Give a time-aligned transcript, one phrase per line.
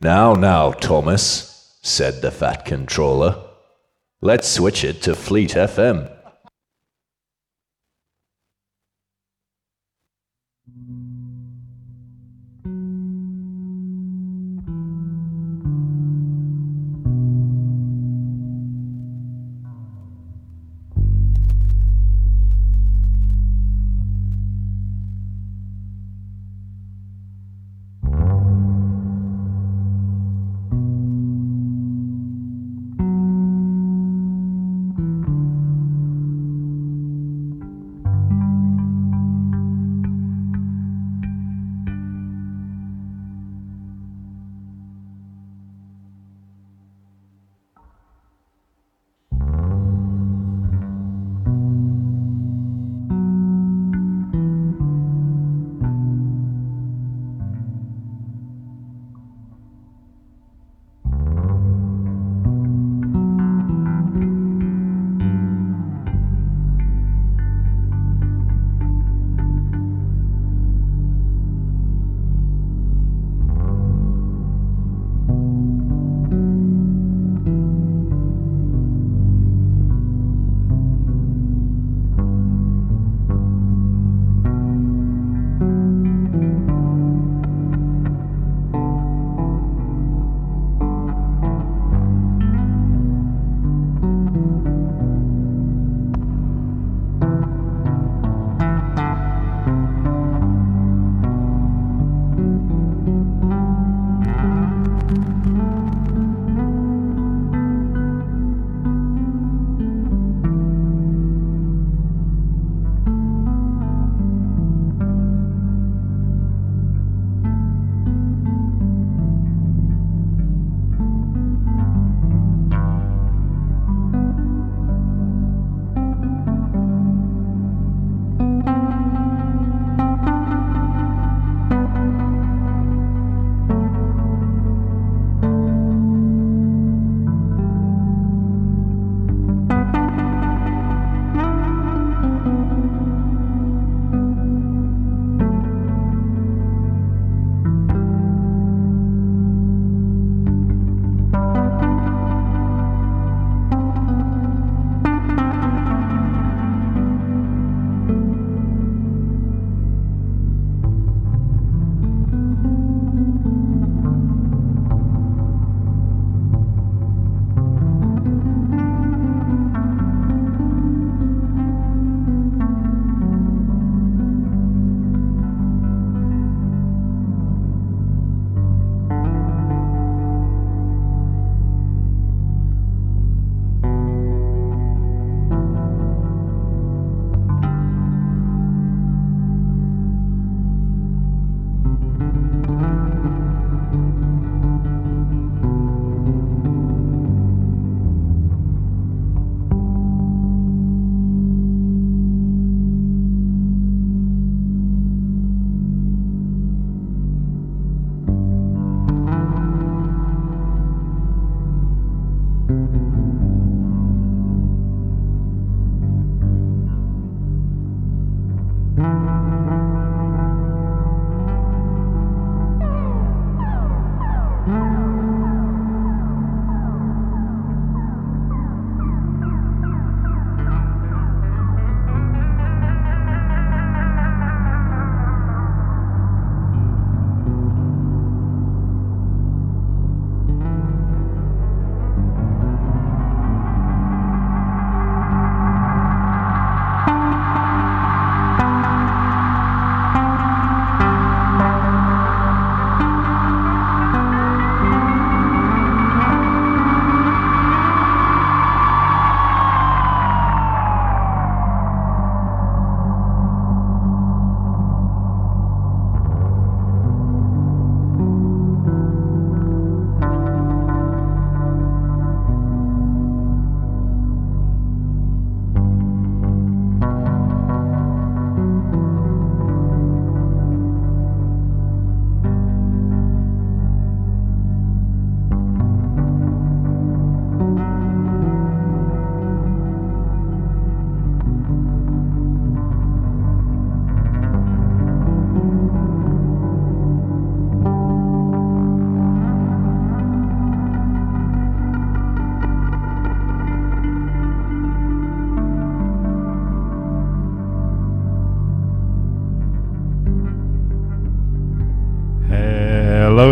[0.00, 3.42] Now, now, Thomas, said the fat controller.
[4.20, 6.17] Let's switch it to Fleet FM.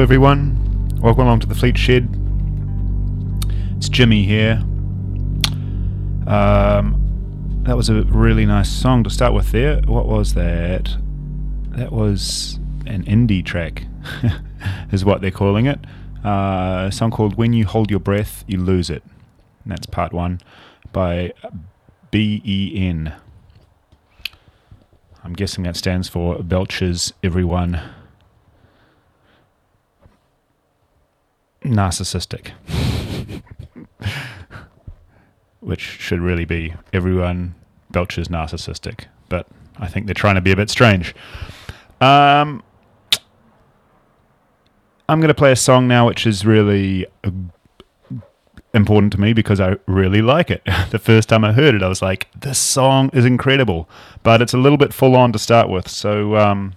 [0.06, 0.88] Everyone.
[1.03, 2.08] Welcome along to the Fleet Shed.
[3.76, 4.62] It's Jimmy here.
[6.29, 9.81] Um, that was a really nice song to start with there.
[9.81, 10.97] What was that?
[11.70, 13.82] That was an indie track,
[14.93, 15.81] is what they're calling it.
[16.25, 19.02] Uh, a song called When You Hold Your Breath, You Lose It.
[19.64, 20.41] And that's part one
[20.93, 21.32] by
[22.12, 23.12] BEN.
[25.25, 27.82] I'm guessing that stands for Belcher's Everyone
[31.67, 32.53] Narcissistic.
[35.61, 37.55] Which should really be Everyone
[37.91, 39.07] belches Narcissistic.
[39.29, 39.47] But
[39.79, 41.15] I think they're trying to be a bit strange.
[42.01, 42.63] Um,
[45.09, 47.31] I'm going to play a song now which is really uh,
[48.75, 50.62] important to me because I really like it.
[50.91, 53.89] the first time I heard it, I was like, this song is incredible,
[54.23, 55.89] but it's a little bit full on to start with.
[55.89, 56.75] So, um,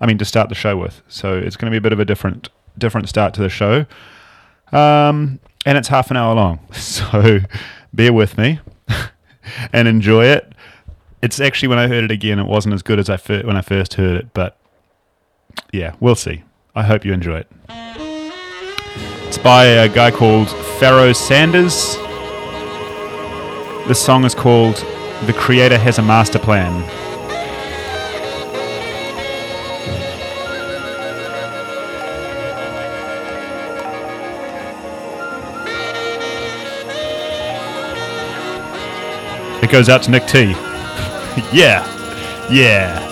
[0.00, 1.02] I mean, to start the show with.
[1.08, 2.48] So it's going to be a bit of a different
[2.78, 3.86] different start to the show.
[4.72, 7.40] Um, and it's half an hour long, so
[7.92, 8.60] bear with me
[9.72, 10.52] and enjoy it.
[11.22, 13.56] It's actually when I heard it again, it wasn't as good as I fir- when
[13.56, 14.56] I first heard it, but
[15.72, 16.44] yeah, we'll see.
[16.74, 17.52] I hope you enjoy it.
[19.26, 21.96] It's by a guy called Pharoah Sanders.
[23.86, 24.76] This song is called
[25.26, 26.82] The Creator Has a Master Plan.
[39.70, 40.50] Goes out to Nick T.
[41.52, 41.86] yeah.
[42.50, 43.09] Yeah.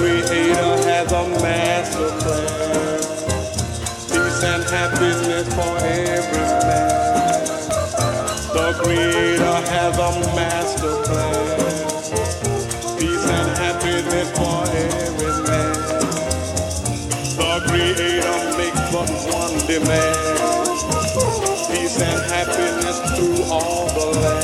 [0.00, 3.00] Creator has a master plan.
[4.08, 7.44] Peace and happiness for every man.
[8.54, 11.84] The Creator has a master plan.
[12.98, 15.74] Peace and happiness for every man.
[17.36, 20.16] The Creator makes but one demand.
[21.68, 24.39] Peace and happiness through all the land.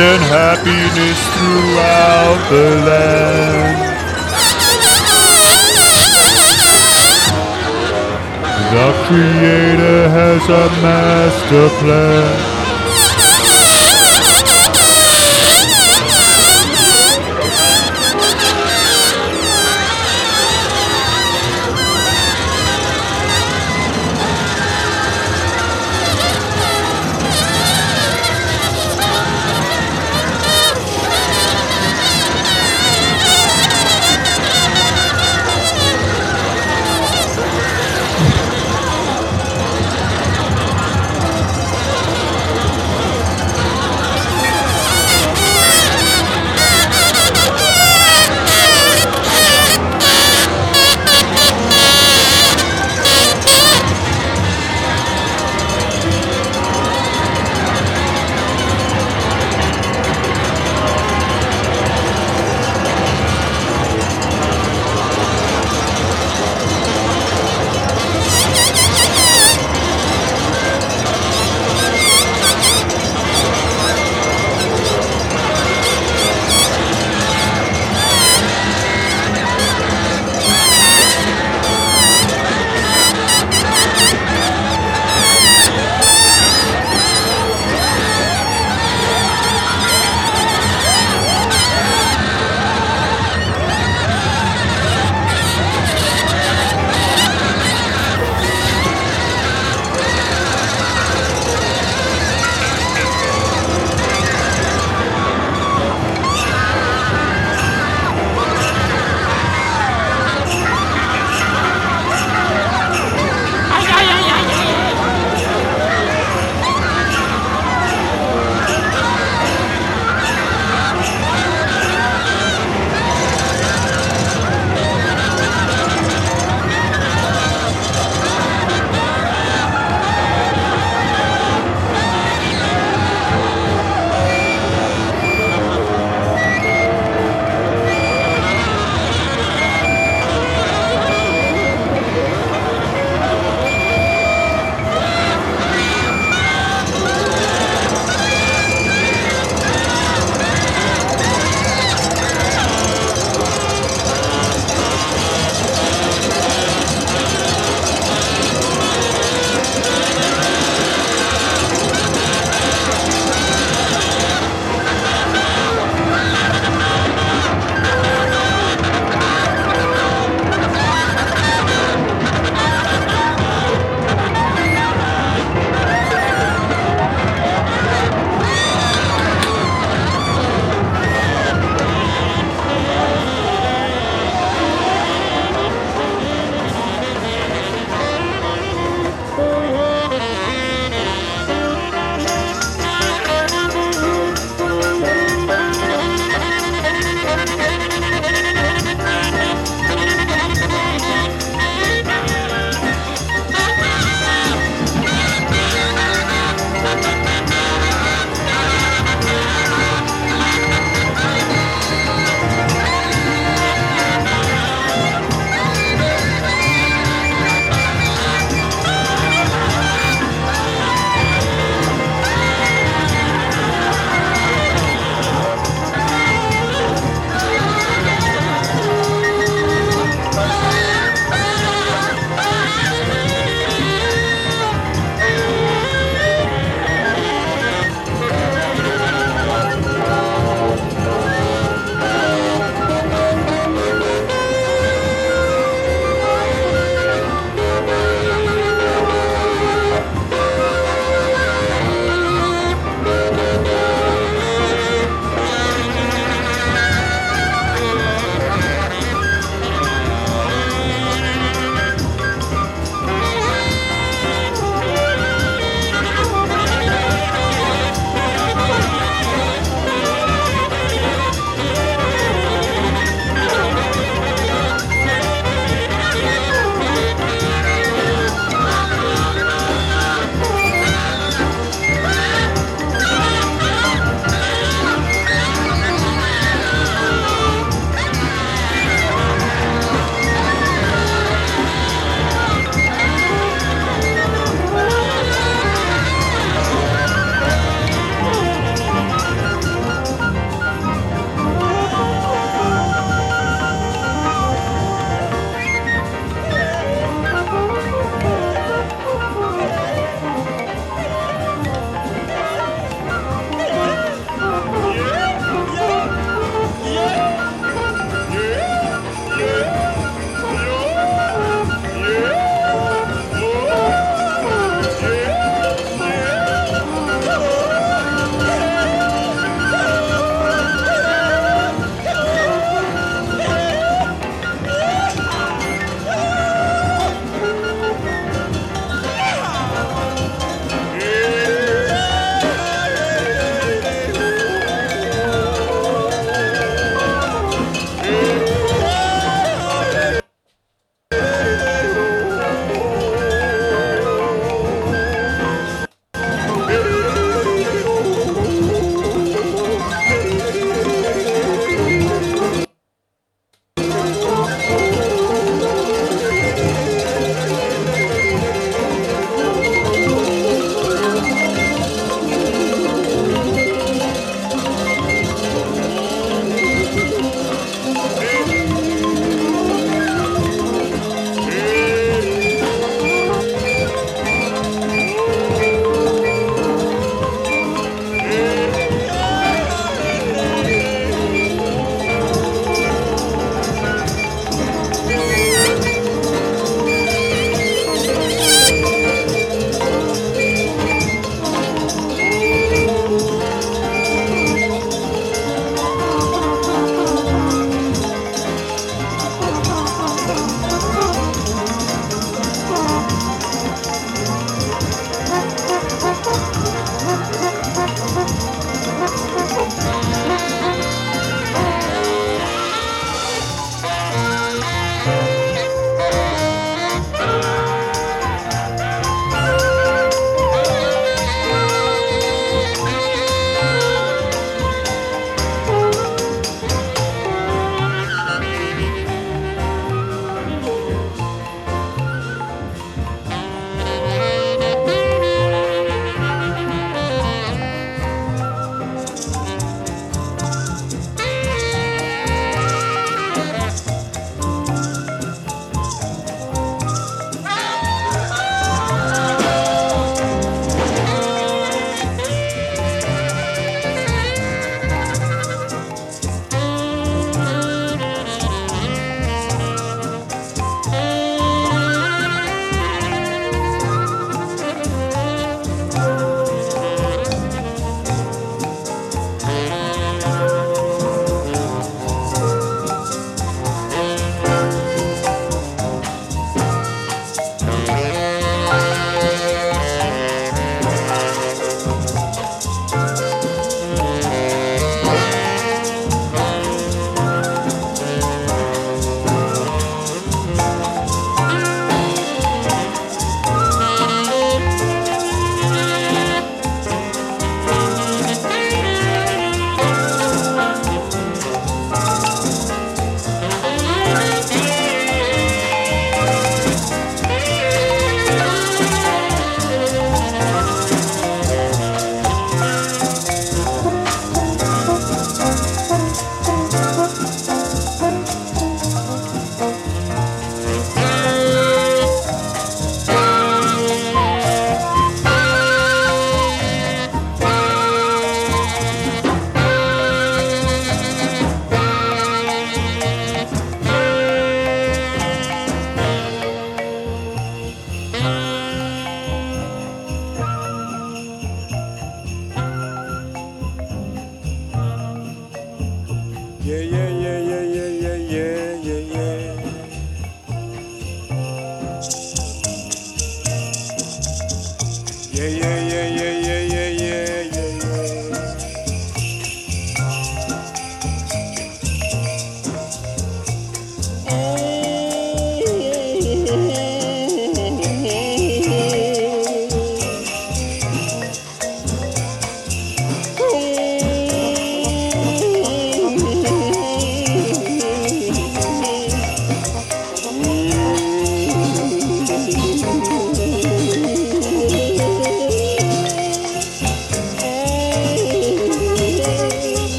[0.00, 3.78] And happiness throughout the land.
[8.70, 12.57] The Creator has a master plan.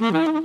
[0.00, 0.39] Mm-hmm.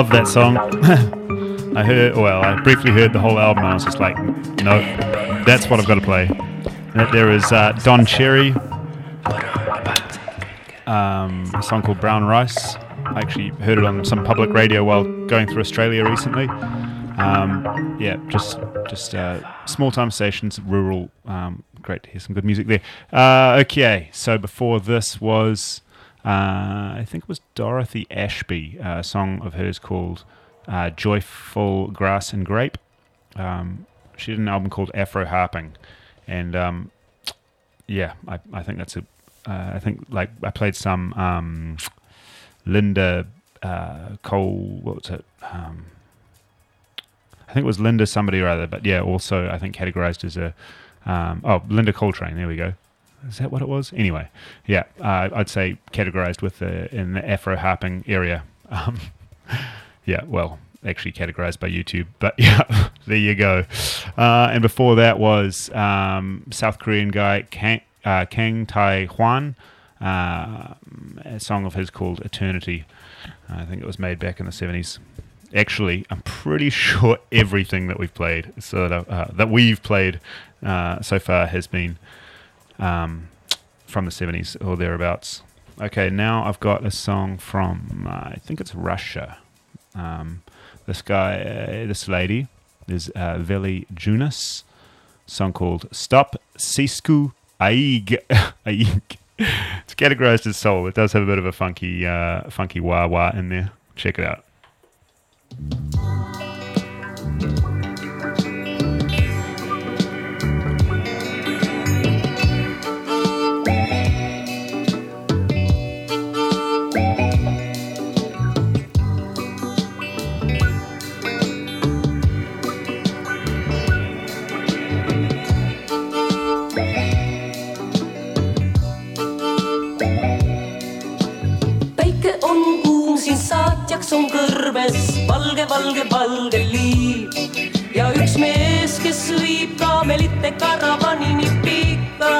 [0.00, 0.56] Love that song.
[1.76, 4.16] I heard, well, I briefly heard the whole album and I was just like,
[4.62, 4.80] no,
[5.44, 6.26] that's what I've got to play.
[6.94, 8.52] And there is uh, Don Cherry,
[10.86, 12.76] um, a song called Brown Rice.
[12.76, 16.48] I actually heard it on some public radio while going through Australia recently.
[17.18, 21.10] Um, yeah, just just uh, small time stations, rural.
[21.26, 22.80] Um, great to hear some good music there.
[23.12, 25.82] Uh, okay, so before this was,
[26.24, 30.24] uh, I think it was Dorothy Ashby, a song of hers called
[30.68, 32.78] uh, "Joyful Grass and Grape."
[33.36, 35.72] Um, she did an album called Afro Harping,
[36.26, 36.90] and um,
[37.86, 39.04] yeah, I, I think that's a.
[39.46, 41.78] Uh, I think like I played some um,
[42.66, 43.26] Linda
[43.62, 44.80] uh, Cole.
[44.82, 45.24] What was it?
[45.50, 45.86] Um,
[47.48, 50.36] I think it was Linda somebody or other, but yeah, also I think categorized as
[50.36, 50.54] a
[51.06, 52.36] um, oh Linda Coltrane.
[52.36, 52.74] There we go.
[53.28, 53.92] Is that what it was?
[53.94, 54.28] Anyway,
[54.66, 58.44] yeah, uh, I'd say categorized with the in the Afro harping area.
[58.72, 59.00] Um,
[60.04, 63.64] yeah, well, actually categorized by YouTube, but yeah, there you go.
[64.16, 69.56] Uh, and before that was um, South Korean guy Kang, uh, Kang Tai Hwan,
[70.00, 70.74] uh,
[71.24, 72.84] a song of his called Eternity.
[73.48, 75.00] I think it was made back in the 70s
[75.54, 80.20] actually, I'm pretty sure everything that we've played, so that, uh, that we've played
[80.64, 81.98] uh, so far, has been
[82.80, 83.28] um,
[83.86, 85.42] from the 70s or thereabouts.
[85.80, 89.38] Okay, now I've got a song from uh, I think it's Russia.
[89.94, 90.42] Um,
[90.86, 92.48] this guy, uh, this lady,
[92.86, 94.64] is uh, Velly Joonas.
[95.26, 98.18] Song called "Stop Sisku Aig."
[98.66, 99.16] Aig.
[99.38, 100.86] It's categorized as soul.
[100.86, 103.70] It does have a bit of a funky, uh, funky wah wah in there.
[103.96, 104.44] Check it out.
[140.58, 142.30] Kaamelite karavanini pikka.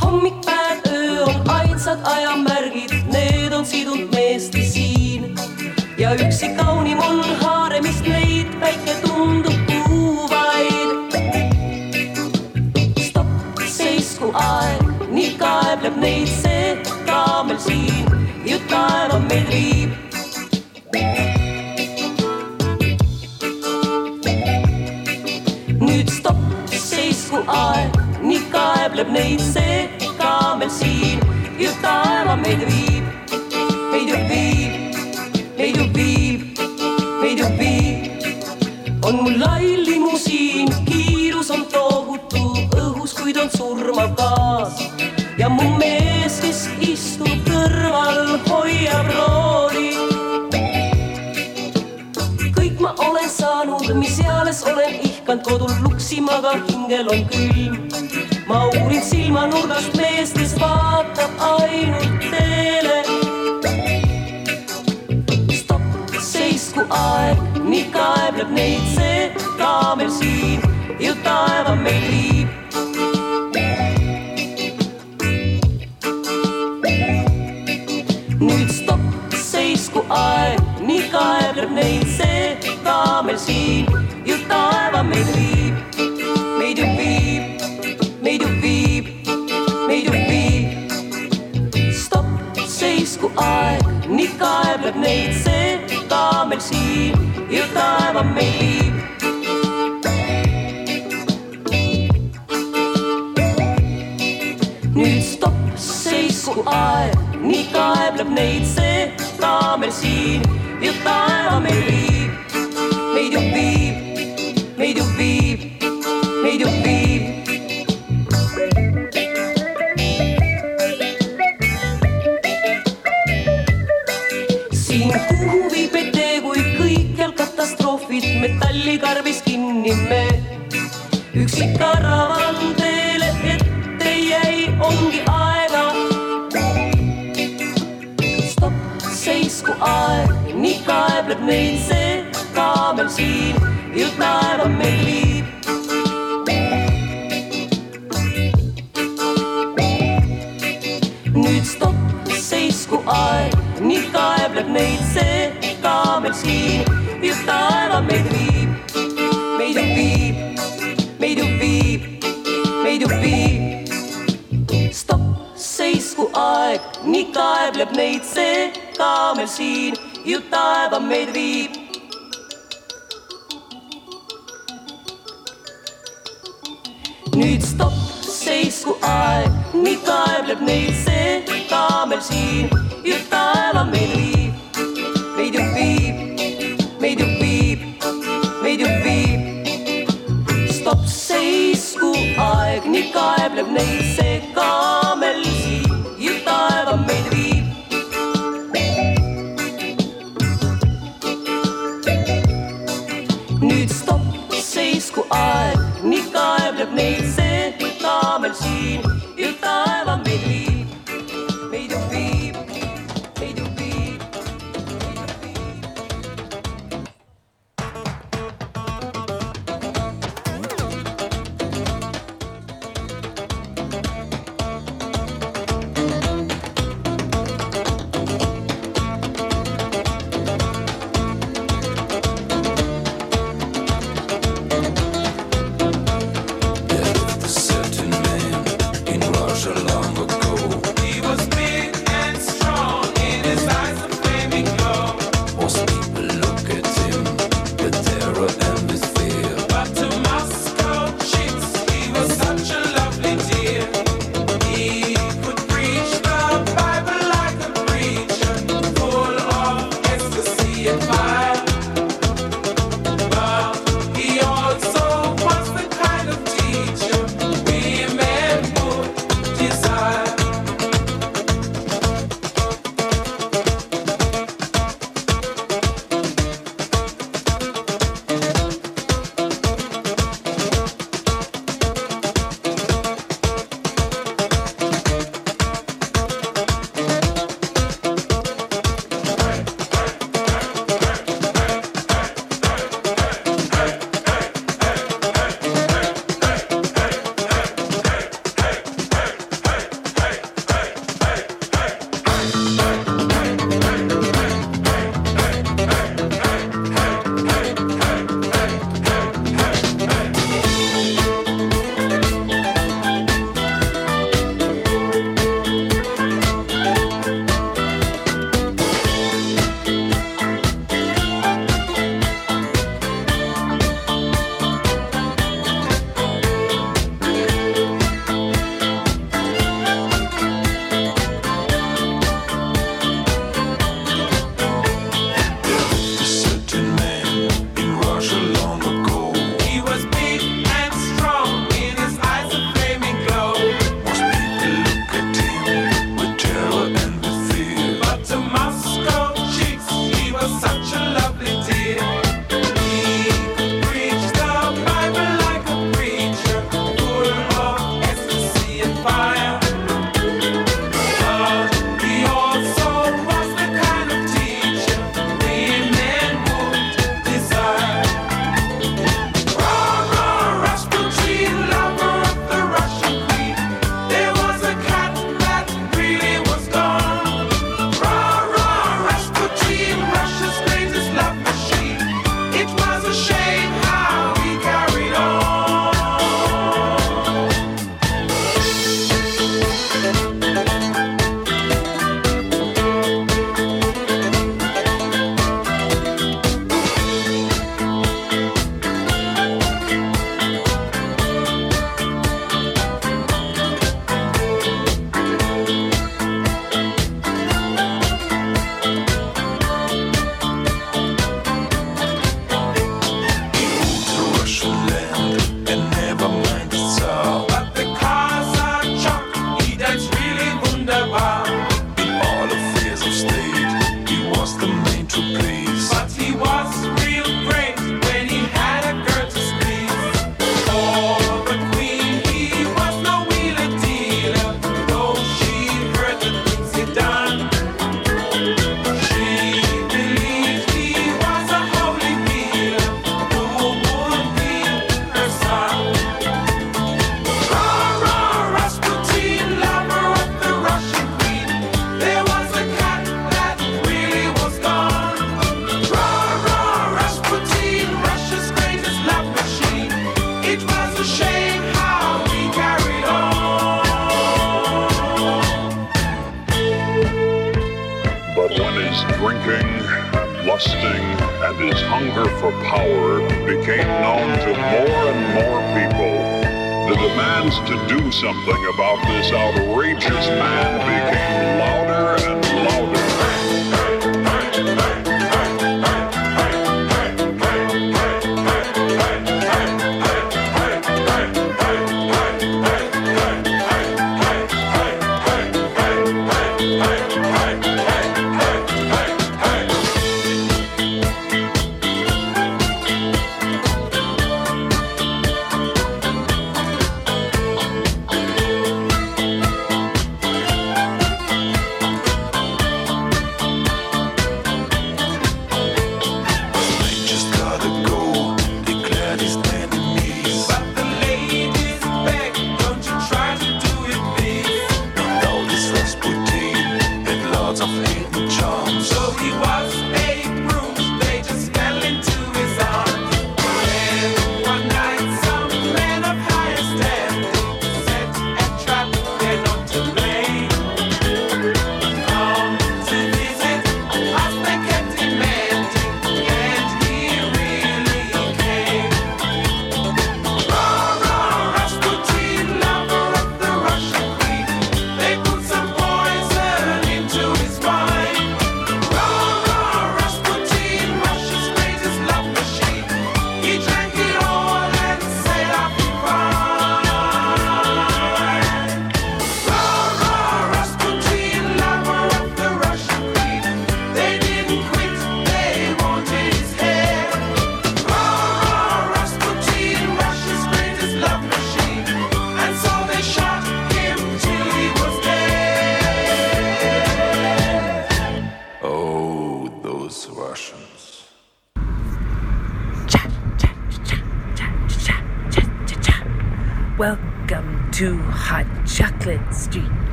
[0.00, 5.34] hommik, päev, öö on ainsad ajamärgid, need on sidunud meesti siin
[5.98, 9.54] ja üksi kaunim on haaremist neid, päike tundub
[9.86, 10.90] kuuvaid.
[13.00, 18.06] stopp, seisku aeg, nii kaebleb neid see kaamel siin
[18.44, 20.11] ju taeva meid viib.
[27.60, 29.88] aeg, nii kaebleb neid see
[30.20, 31.20] kaamel siin
[31.60, 33.04] ju taeva meid viib,
[33.92, 34.96] meid ju viib,
[35.58, 36.64] meid ju viib,
[37.20, 38.12] meid ju viib
[39.04, 42.42] on mul lai limusiin, kiirus on tohutu
[42.78, 44.78] õhus, kuid on surmav gaas
[45.38, 49.90] ja mu mees, kes istub kõrval, hoiab rooli.
[52.56, 57.88] kõik ma olen saanud, mis eales olen ihkanud kodul luksima, aga hingel on külm.
[58.46, 62.98] ma uurin silmanurgast meest, kes vaatab ainult teele
[65.60, 65.82] stopp,
[66.18, 67.38] seisku aeg,
[67.70, 69.30] nii kaebleb neid see
[69.60, 70.60] kaamel siin
[70.98, 72.48] ju taeva meid viib.
[78.42, 81.41] nüüd stopp, seisku aeg, nii kaebleb
[95.02, 97.14] neid see kaamel siin
[97.50, 98.94] ju taeva meid
[101.70, 102.12] viib.
[104.96, 108.98] nüüd stopp, seisku aeg, nii kaebleb neid see
[109.40, 110.44] kaamel siin
[110.84, 112.58] ju taeva meid viib,
[113.14, 113.81] meid ju viib,
[143.12, 143.56] siin
[143.96, 145.46] ju taeva meid viib.
[151.34, 153.56] nüüd stopp, seisku aeg,
[153.88, 156.88] nii kaebleb ble neid see ka meil siin
[157.26, 158.70] ju taeva meid viib,
[159.58, 160.40] meid ju viib,
[161.20, 162.08] meid ju viib,
[162.84, 163.92] meid ju viib.
[165.02, 165.28] stopp,
[165.68, 171.81] seisku aeg, nii kaebleb neid see ka meil siin ju taeva meid viib.
[178.82, 182.66] Seisku aeg, nii kaebleb neid see ka meil siin
[183.06, 184.54] ju taeva meid viib,
[185.36, 186.42] meid ju viib,
[187.04, 187.86] meid ju viib,
[188.64, 189.40] meid ju viib.
[190.80, 192.10] stopp, seisku
[192.48, 194.21] aeg, nii kaebleb neid see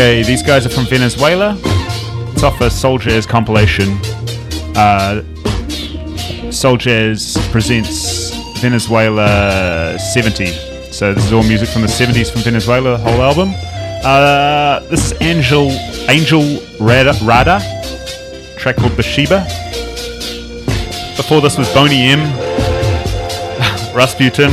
[0.00, 1.58] Okay, these guys are from Venezuela.
[2.32, 3.98] It's off a Jazz compilation.
[4.74, 5.20] Uh,
[6.78, 10.46] Jazz presents Venezuela 70.
[10.90, 13.52] So this is all music from the 70s from Venezuela, the whole album.
[14.02, 15.68] Uh, this is Angel
[16.08, 17.60] Angel Rada, Rada,
[18.56, 19.44] track called Bathsheba.
[21.18, 22.20] Before this was Boney M,
[23.94, 24.50] Rasputin,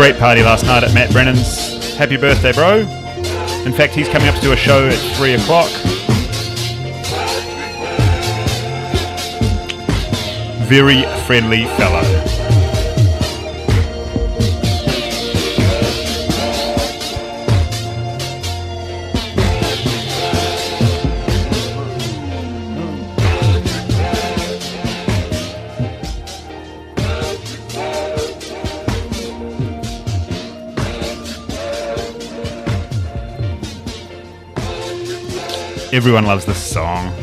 [0.00, 1.94] Great party last night at Matt Brennan's.
[1.94, 2.78] Happy birthday, bro.
[3.66, 5.68] In fact, he's coming up to do a show at 3 o'clock.
[10.66, 12.29] Very friendly fellow.
[36.00, 37.14] Everyone loves this song.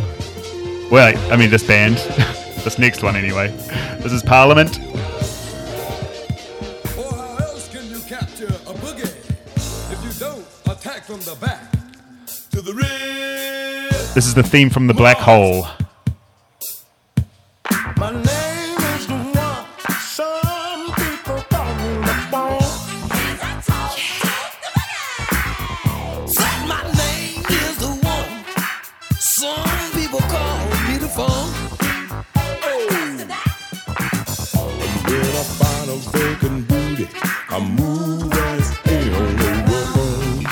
[0.91, 1.95] Well, I mean, this band.
[2.63, 3.47] this next one, anyway.
[4.01, 4.77] This is Parliament.
[6.95, 9.15] Or how else can you capture a boogie
[9.91, 11.71] if you don't attack from the back
[12.51, 13.89] to the rear?
[14.13, 15.65] This is the theme from The Black Hole.
[36.01, 37.07] Find vacant booty,
[37.49, 40.45] I move as ain't on the road.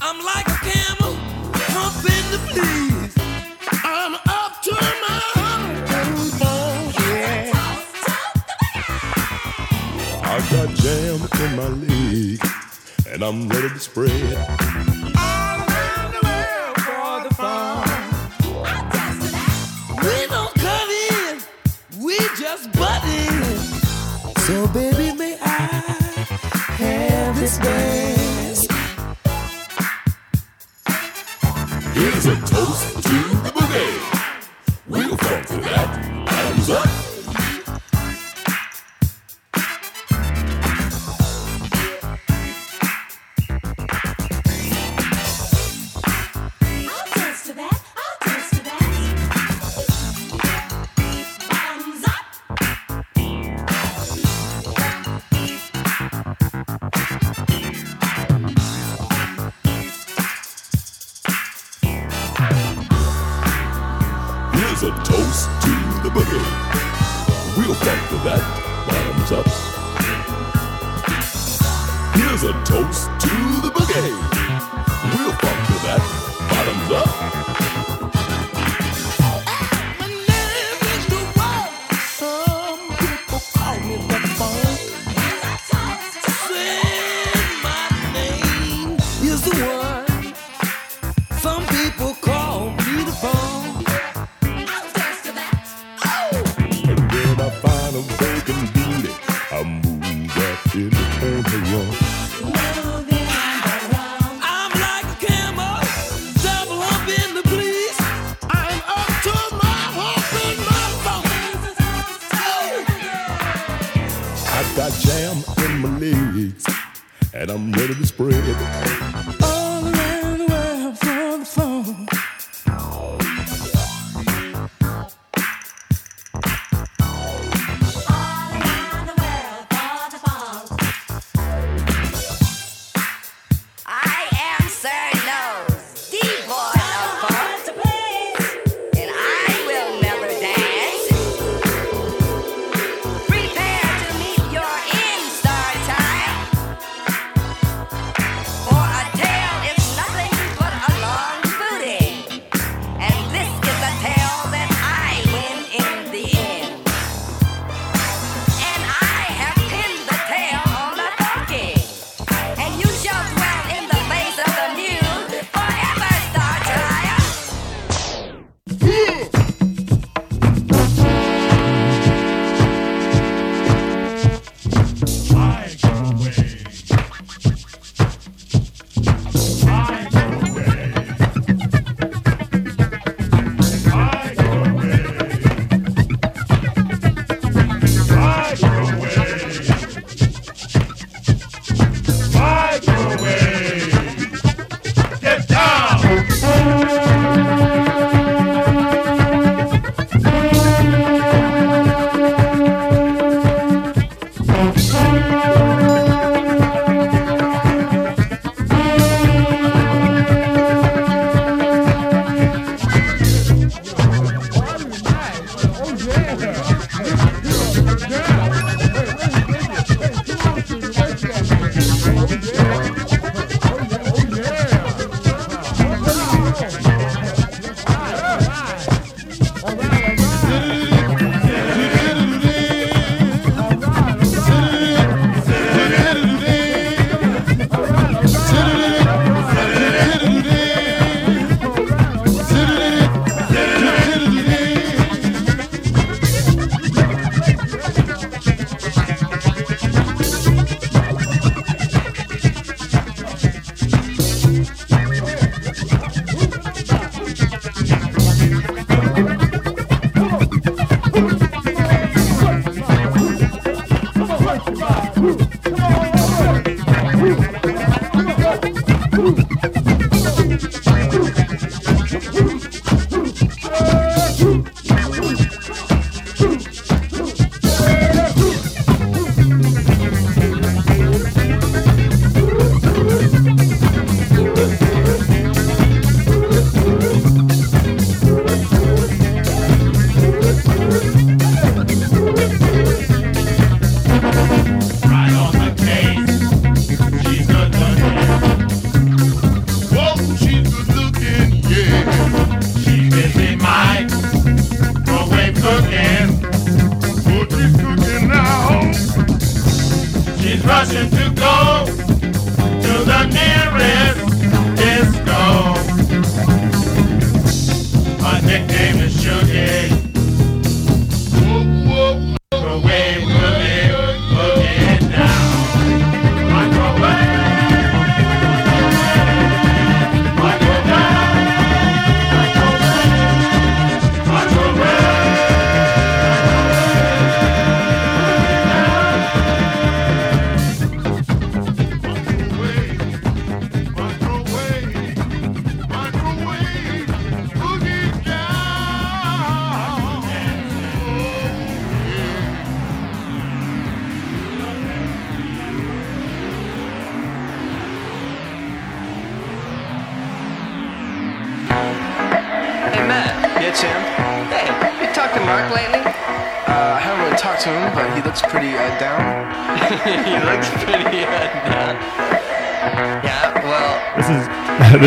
[0.00, 1.14] I'm like a camel,
[2.30, 3.14] the fleas.
[3.84, 5.18] I'm up to my
[6.98, 7.52] yeah.
[10.22, 12.40] I got jam in my leg,
[13.12, 14.87] and I'm ready to spread.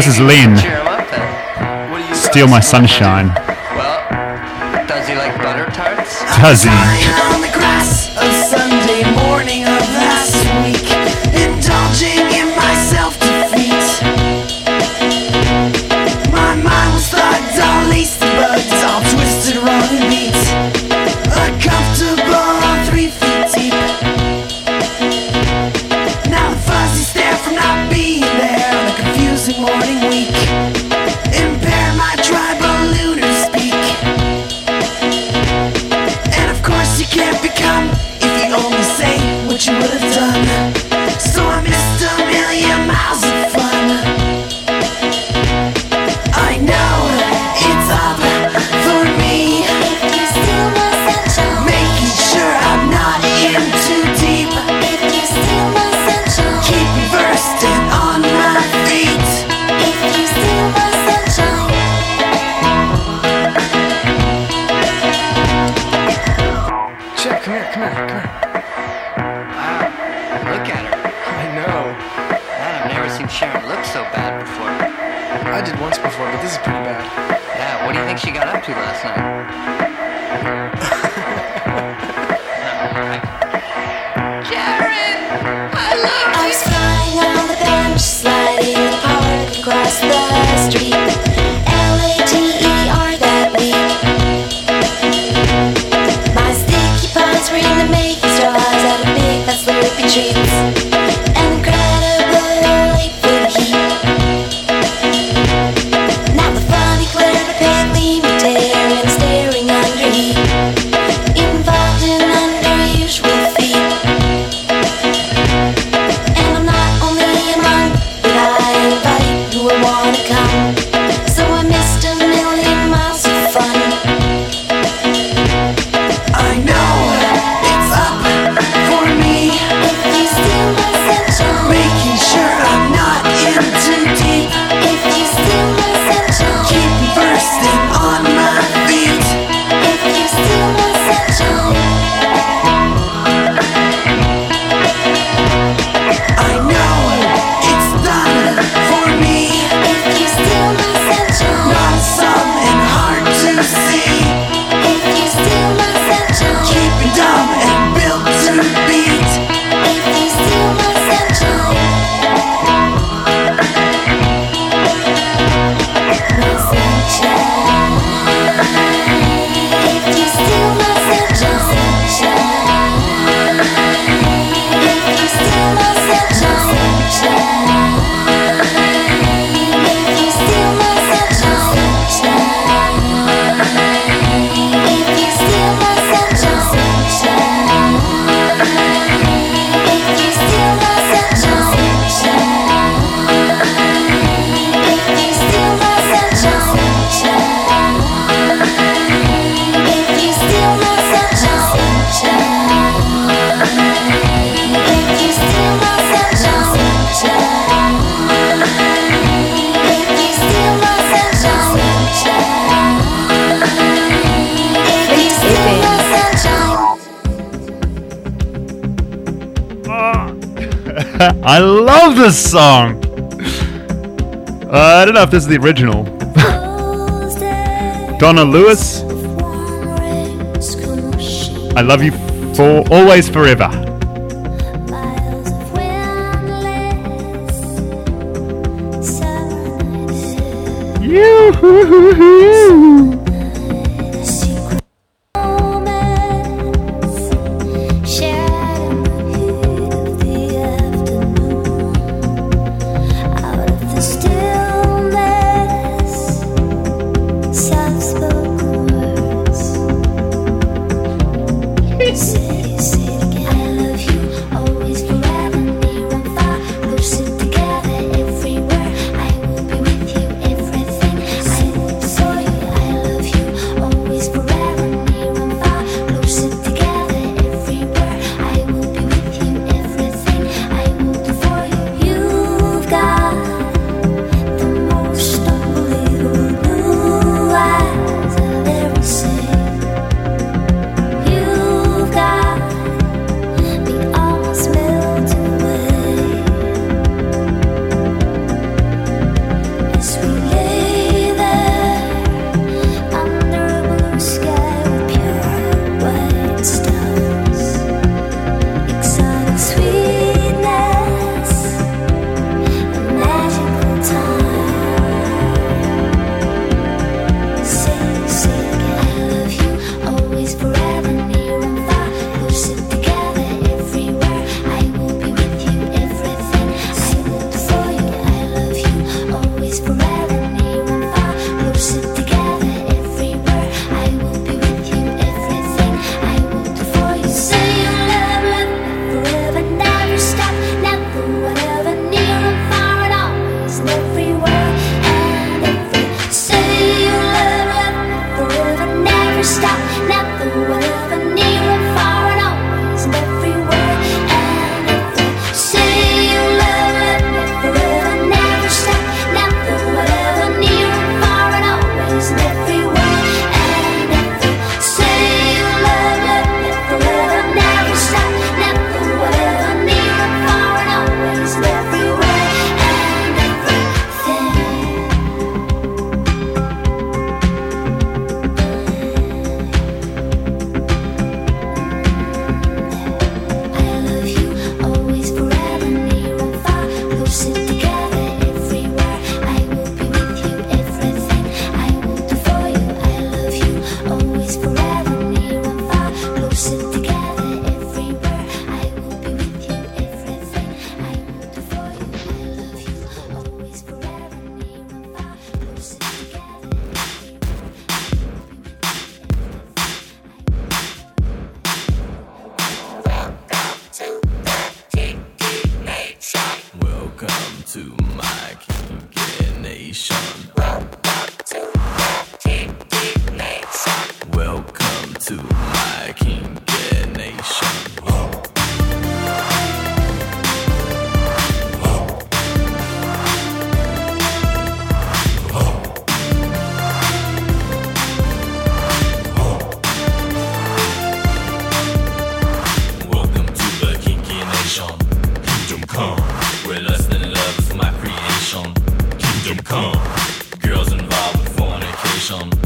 [0.02, 0.58] This is Len.
[2.16, 3.28] Steal my sunshine.
[3.78, 6.26] Well, does he like butter tarts?
[6.40, 7.41] Does he?
[222.32, 223.04] this song?
[224.72, 226.04] Uh, I don't know if this is the original.
[228.20, 229.02] Donna Lewis.
[231.76, 232.14] I love you
[232.56, 233.70] for always forever.
[241.02, 241.52] yoo
[450.62, 452.61] girls involved in fornication.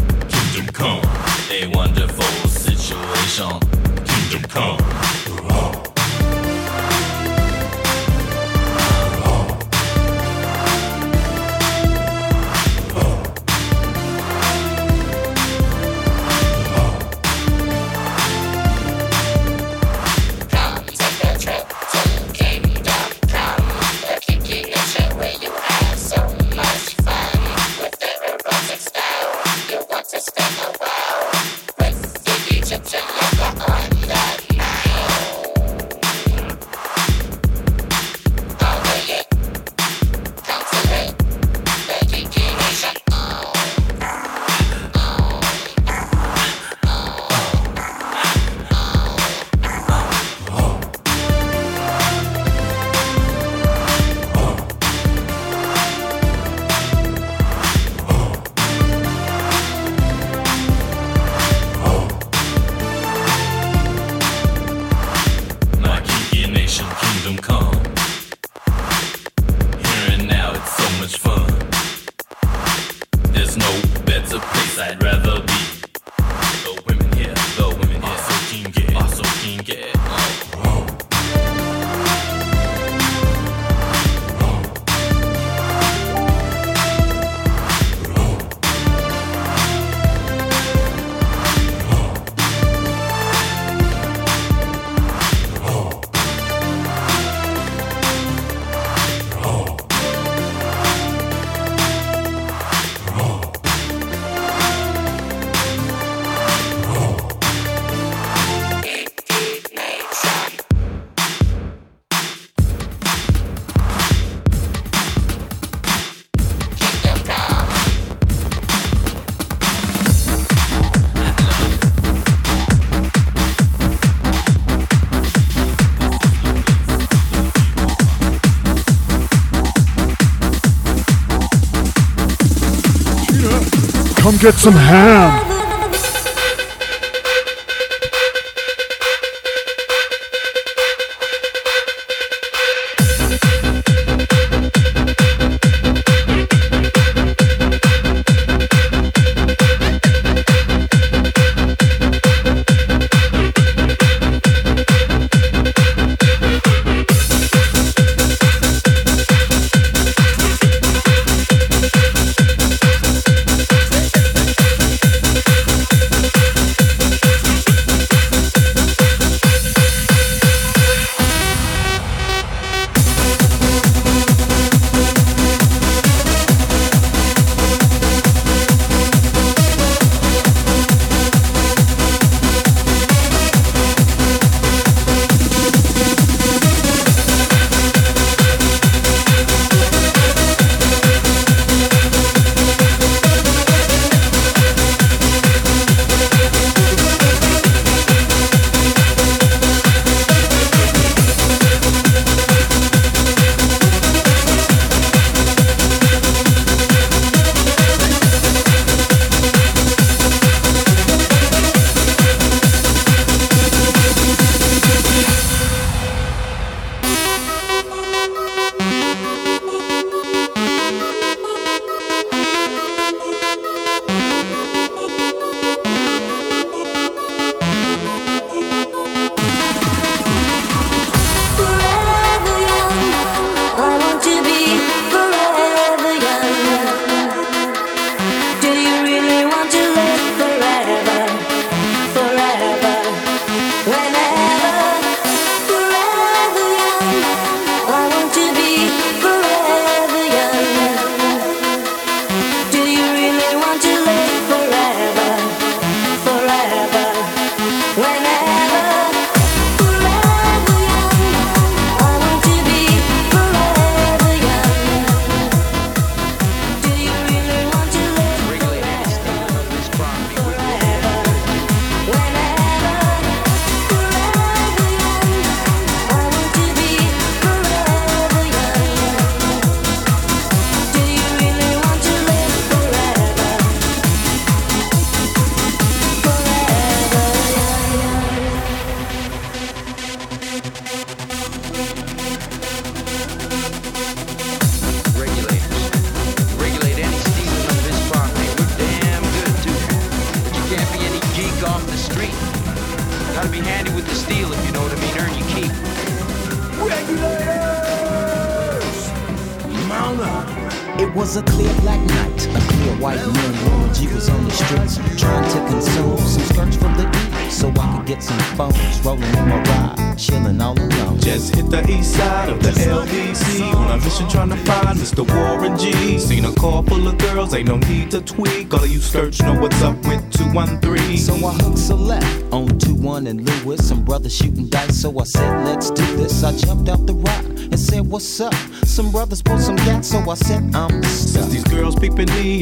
[134.45, 135.44] Get some ham.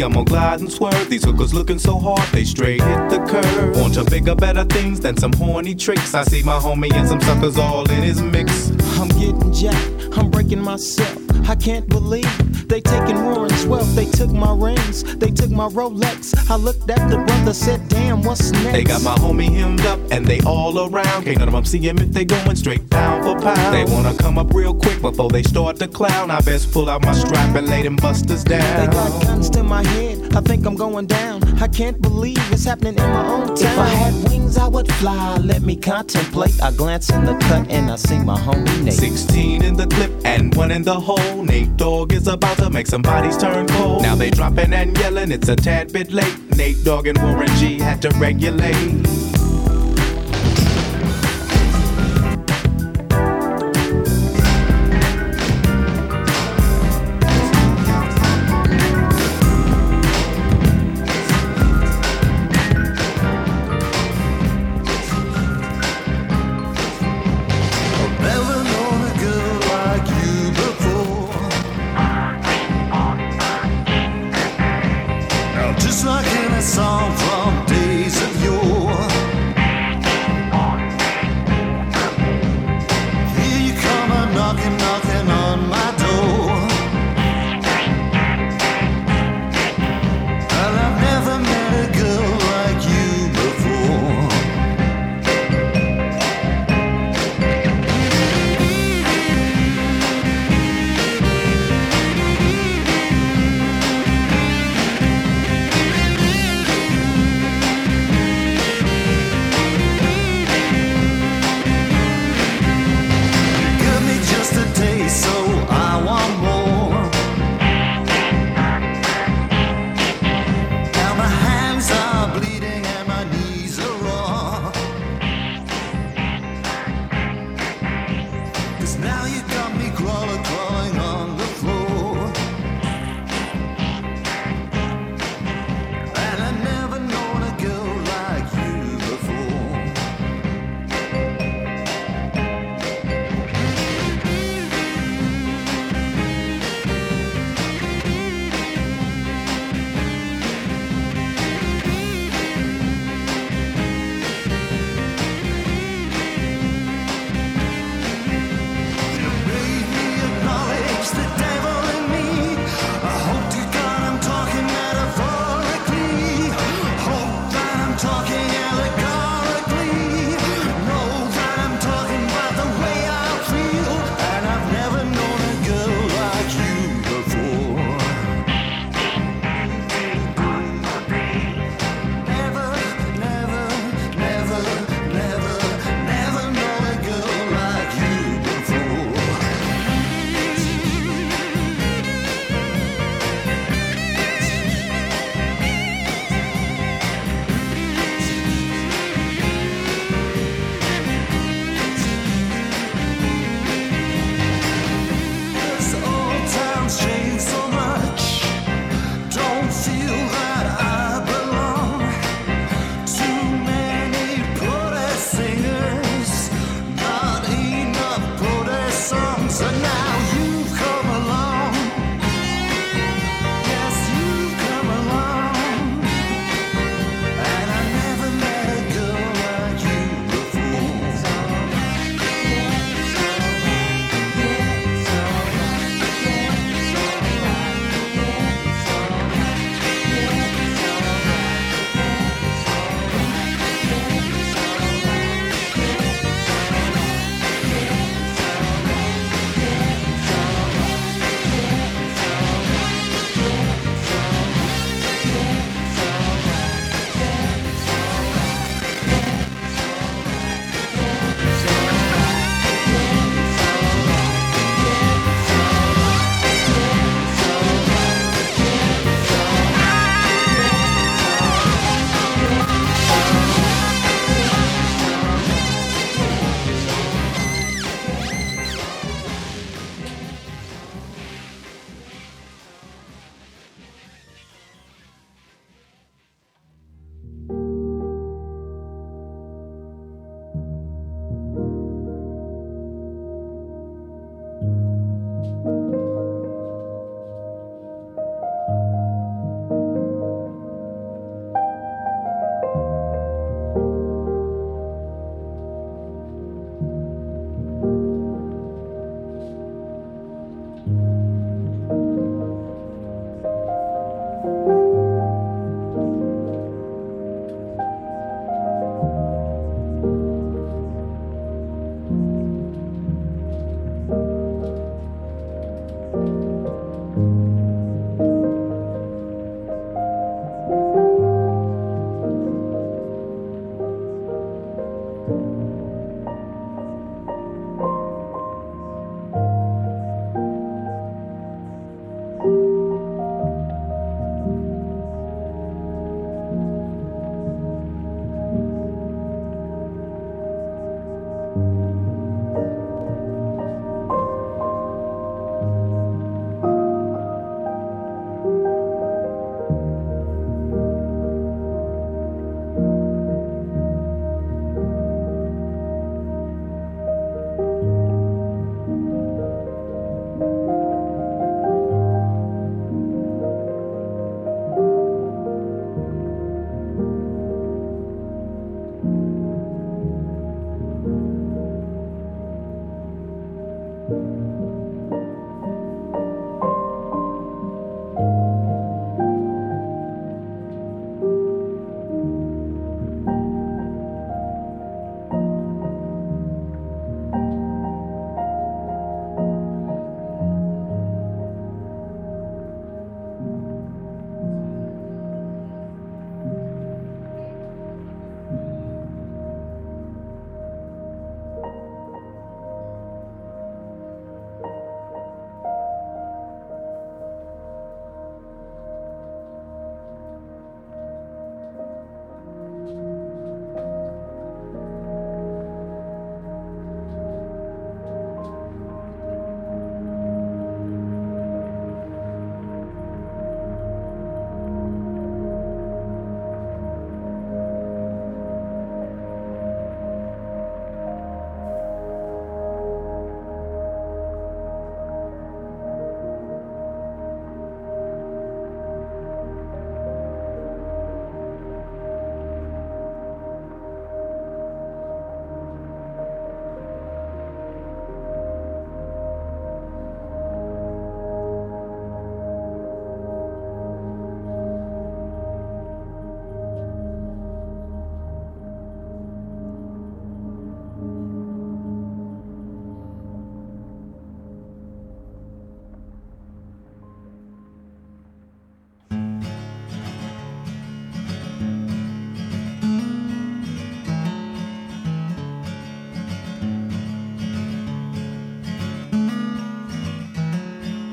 [0.04, 1.10] I'm gonna glide and swerve.
[1.10, 3.78] These hookers looking so hard, they straight hit the curve.
[3.78, 6.14] Want to bigger, better things than some horny tricks.
[6.14, 8.72] I see my homie and some suckers all in his mix.
[9.00, 11.18] I'm getting jacked, I'm breaking myself.
[11.48, 13.94] I can't believe they taking Warren's wealth.
[13.96, 16.34] They took my rings, they took my Rolex.
[16.50, 18.72] I looked at the brother, said, damn, what's next?
[18.72, 21.24] They got my homie hemmed up and they all around.
[21.24, 23.76] Can't none of them see him if they going straight for pound.
[23.76, 26.32] They wanna come up real quick before they start to clown.
[26.32, 28.80] I best pull out my strap and lay them busters down.
[28.80, 31.44] They got guns to my head, I think I'm going down.
[31.62, 33.58] I can't believe it's happening in my own town.
[33.58, 35.38] If I had wings, I would fly.
[35.38, 36.62] Let me contemplate.
[36.62, 38.94] I glance in the cut and I see my homie Nate.
[38.94, 41.44] 16 in the clip and one in the hole.
[41.44, 44.02] Nate Dogg is about to make some bodies turn cold.
[44.02, 46.38] Now they dropping and yelling, it's a tad bit late.
[46.56, 49.23] Nate Dogg and Warren G had to regulate.